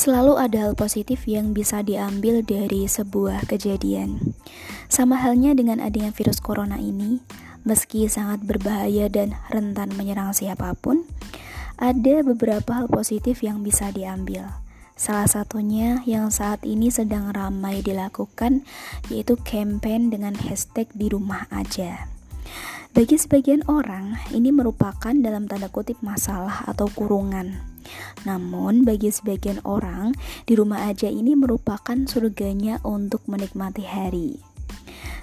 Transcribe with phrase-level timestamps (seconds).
[0.00, 4.32] Selalu ada hal positif yang bisa diambil dari sebuah kejadian.
[4.88, 7.20] Sama halnya dengan adanya virus corona ini,
[7.68, 11.04] meski sangat berbahaya dan rentan menyerang siapa pun,
[11.76, 14.48] ada beberapa hal positif yang bisa diambil.
[14.96, 18.64] Salah satunya yang saat ini sedang ramai dilakukan
[19.12, 22.08] yaitu campaign dengan hashtag di rumah aja.
[22.96, 27.69] Bagi sebagian orang, ini merupakan dalam tanda kutip masalah atau kurungan
[28.28, 30.12] namun, bagi sebagian orang,
[30.44, 34.50] di rumah aja ini merupakan surganya untuk menikmati hari.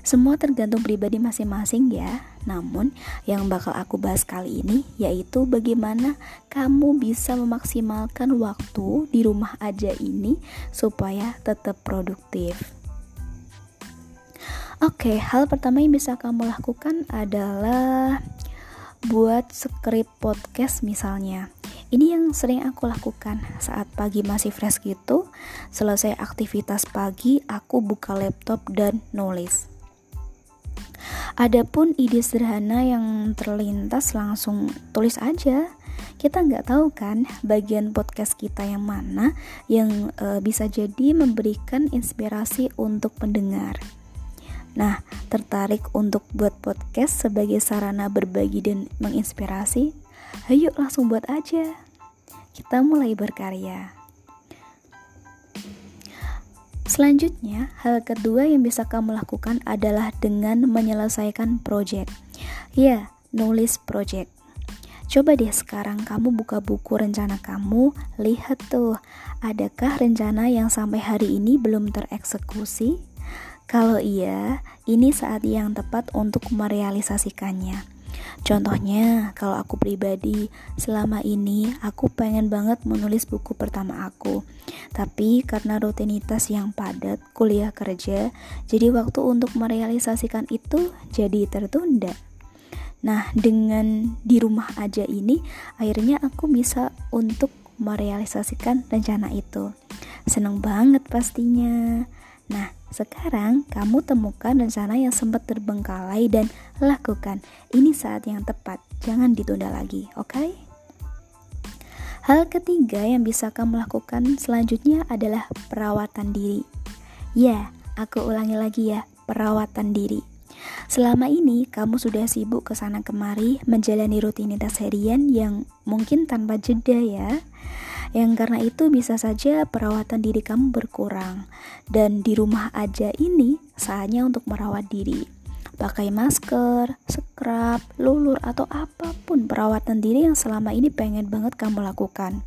[0.08, 2.24] Semua tergantung pribadi masing-masing ya.
[2.48, 2.96] Namun,
[3.28, 6.16] yang bakal aku bahas kali ini yaitu bagaimana
[6.48, 10.40] kamu bisa memaksimalkan waktu di rumah aja ini
[10.72, 12.56] supaya tetap produktif.
[14.80, 18.24] Oke, hal pertama yang bisa kamu lakukan adalah
[19.12, 21.52] buat skrip podcast misalnya.
[21.88, 25.32] Ini yang sering aku lakukan saat pagi masih fresh gitu.
[25.72, 29.72] Selesai aktivitas pagi, aku buka laptop dan nulis.
[31.40, 35.72] Adapun ide sederhana yang terlintas langsung tulis aja.
[36.18, 39.38] Kita nggak tahu kan bagian podcast kita yang mana
[39.70, 43.78] yang e, bisa jadi memberikan inspirasi untuk pendengar.
[44.74, 50.07] Nah, tertarik untuk buat podcast sebagai sarana berbagi dan menginspirasi?
[50.48, 51.76] Ayo langsung buat aja.
[52.56, 53.92] Kita mulai berkarya.
[56.88, 62.08] Selanjutnya, hal kedua yang bisa kamu lakukan adalah dengan menyelesaikan project.
[62.72, 64.32] Ya, nulis project.
[65.08, 69.00] Coba deh sekarang kamu buka buku rencana kamu, lihat tuh,
[69.44, 73.00] adakah rencana yang sampai hari ini belum tereksekusi?
[73.68, 77.97] Kalau iya, ini saat yang tepat untuk merealisasikannya.
[78.46, 80.48] Contohnya, kalau aku pribadi,
[80.80, 84.44] selama ini aku pengen banget menulis buku pertama aku.
[84.96, 88.32] Tapi karena rutinitas yang padat, kuliah kerja,
[88.68, 92.16] jadi waktu untuk merealisasikan itu jadi tertunda.
[93.06, 95.38] Nah, dengan di rumah aja ini,
[95.78, 99.70] akhirnya aku bisa untuk merealisasikan rencana itu.
[100.26, 102.04] Seneng banget pastinya.
[102.48, 106.48] Nah, sekarang kamu temukan rencana yang sempat terbengkalai dan
[106.80, 107.44] lakukan.
[107.76, 110.32] Ini saat yang tepat, jangan ditunda lagi, oke?
[110.32, 110.50] Okay?
[112.28, 116.68] Hal ketiga yang bisa kamu lakukan selanjutnya adalah perawatan diri.
[117.32, 120.20] Ya, aku ulangi lagi ya, perawatan diri.
[120.92, 127.00] Selama ini kamu sudah sibuk ke sana kemari menjalani rutinitas harian yang mungkin tanpa jeda
[127.00, 127.40] ya
[128.16, 131.48] yang karena itu bisa saja perawatan diri kamu berkurang.
[131.88, 135.28] Dan di rumah aja ini saatnya untuk merawat diri.
[135.78, 141.86] Pakai masker, scrub, lulur, atau apa pun perawatan diri yang selama ini pengen banget kamu
[141.86, 142.42] lakukan.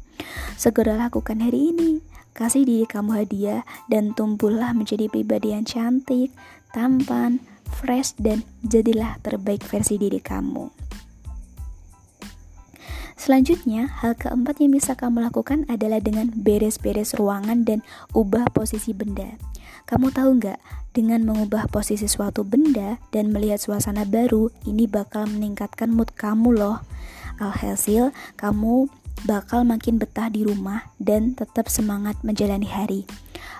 [0.59, 2.03] Segera lakukan hari ini.
[2.31, 6.31] Kasih diri kamu hadiah dan tumbuhlah menjadi pribadi yang cantik,
[6.71, 10.90] tampan, fresh, dan jadilah terbaik versi diri kamu.
[13.21, 17.85] Selanjutnya, hal keempat yang bisa kamu lakukan adalah dengan beres-beres ruangan dan
[18.17, 19.37] ubah posisi benda.
[19.85, 20.57] Kamu tahu nggak,
[20.97, 26.81] dengan mengubah posisi suatu benda dan melihat suasana baru, ini bakal meningkatkan mood kamu loh.
[27.37, 28.89] Alhasil, kamu
[29.29, 33.05] bakal makin betah di rumah dan tetap semangat menjalani hari.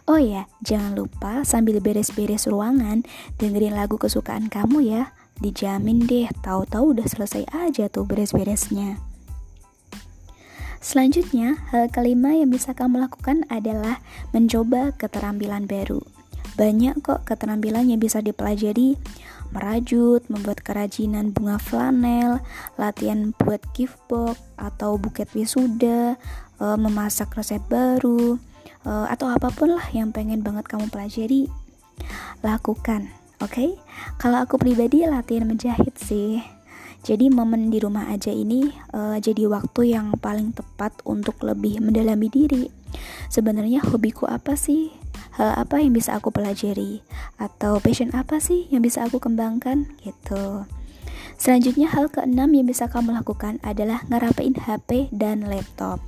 [0.09, 3.05] Oh ya, jangan lupa sambil beres-beres ruangan,
[3.37, 5.13] dengerin lagu kesukaan kamu ya.
[5.37, 9.10] Dijamin deh, tahu-tahu udah selesai aja tuh beres-beresnya.
[10.81, 14.01] Selanjutnya, hal kelima yang bisa kamu lakukan adalah
[14.33, 16.01] mencoba keterampilan baru.
[16.57, 18.97] Banyak kok keterampilan yang bisa dipelajari,
[19.53, 22.41] merajut, membuat kerajinan bunga flanel,
[22.81, 26.17] latihan buat gift box atau buket wisuda,
[26.57, 28.41] e, memasak resep baru,
[28.81, 31.53] e, atau apa pun lah yang pengen banget kamu pelajari.
[32.41, 33.13] Lakukan,
[33.45, 33.53] oke?
[33.53, 33.77] Okay?
[34.17, 36.41] Kalau aku pribadi latihan menjahit sih
[37.01, 42.29] jadi momen di rumah aja ini uh, jadi waktu yang paling tepat untuk lebih mendalami
[42.29, 42.69] diri.
[43.33, 44.93] Sebenarnya hobiku apa sih?
[45.41, 47.01] Hal apa yang bisa aku pelajari?
[47.41, 49.89] Atau passion apa sih yang bisa aku kembangkan?
[50.05, 50.69] Gitu.
[51.41, 56.05] Selanjutnya hal keenam yang bisa kamu lakukan adalah ngerapain HP dan laptop.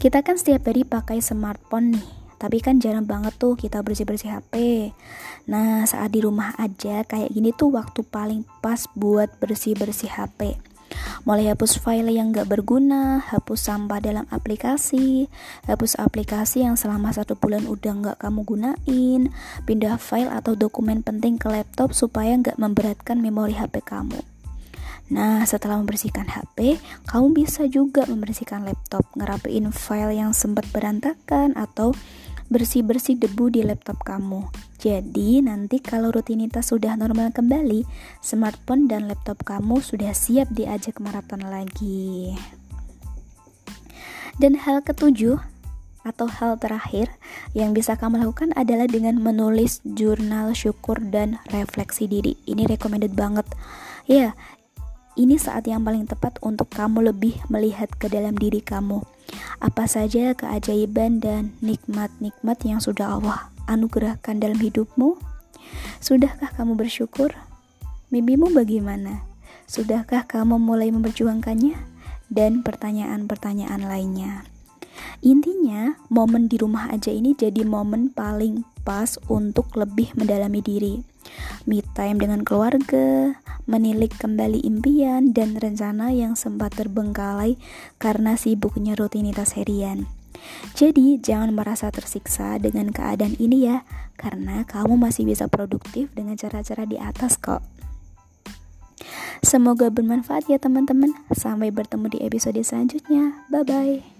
[0.00, 4.54] Kita kan setiap hari pakai smartphone nih tapi kan jarang banget tuh kita bersih-bersih HP.
[5.50, 10.56] Nah, saat di rumah aja kayak gini tuh waktu paling pas buat bersih-bersih HP.
[11.24, 15.26] Mulai hapus file yang gak berguna, hapus sampah dalam aplikasi,
[15.64, 19.22] hapus aplikasi yang selama satu bulan udah gak kamu gunain,
[19.64, 24.33] pindah file atau dokumen penting ke laptop supaya gak memberatkan memori HP kamu.
[25.12, 31.92] Nah, setelah membersihkan HP, kamu bisa juga membersihkan laptop, ngerapiin file yang sempat berantakan atau
[32.48, 34.48] bersih-bersih debu di laptop kamu.
[34.80, 37.84] Jadi, nanti kalau rutinitas sudah normal kembali,
[38.24, 42.32] smartphone dan laptop kamu sudah siap diajak maraton lagi.
[44.40, 45.36] Dan hal ketujuh
[46.04, 47.08] atau hal terakhir
[47.56, 52.36] yang bisa kamu lakukan adalah dengan menulis jurnal syukur dan refleksi diri.
[52.44, 53.48] Ini recommended banget.
[54.04, 54.36] Ya,
[55.14, 59.02] ini saat yang paling tepat untuk kamu lebih melihat ke dalam diri kamu.
[59.58, 65.16] Apa saja keajaiban dan nikmat-nikmat yang sudah Allah anugerahkan dalam hidupmu?
[65.98, 67.32] Sudahkah kamu bersyukur?
[68.12, 69.24] Mimpimu bagaimana?
[69.64, 71.94] Sudahkah kamu mulai memperjuangkannya?
[72.32, 74.48] dan pertanyaan-pertanyaan lainnya.
[75.24, 80.94] Intinya, momen di rumah aja ini jadi momen paling pas untuk lebih mendalami diri.
[81.64, 87.56] Me time dengan keluarga, menilik kembali impian dan rencana yang sempat terbengkalai
[87.96, 90.04] karena sibuknya rutinitas harian.
[90.76, 93.88] Jadi, jangan merasa tersiksa dengan keadaan ini ya,
[94.20, 97.64] karena kamu masih bisa produktif dengan cara-cara di atas kok.
[99.44, 101.12] Semoga bermanfaat ya teman-teman.
[101.32, 103.44] Sampai bertemu di episode selanjutnya.
[103.52, 104.13] Bye bye.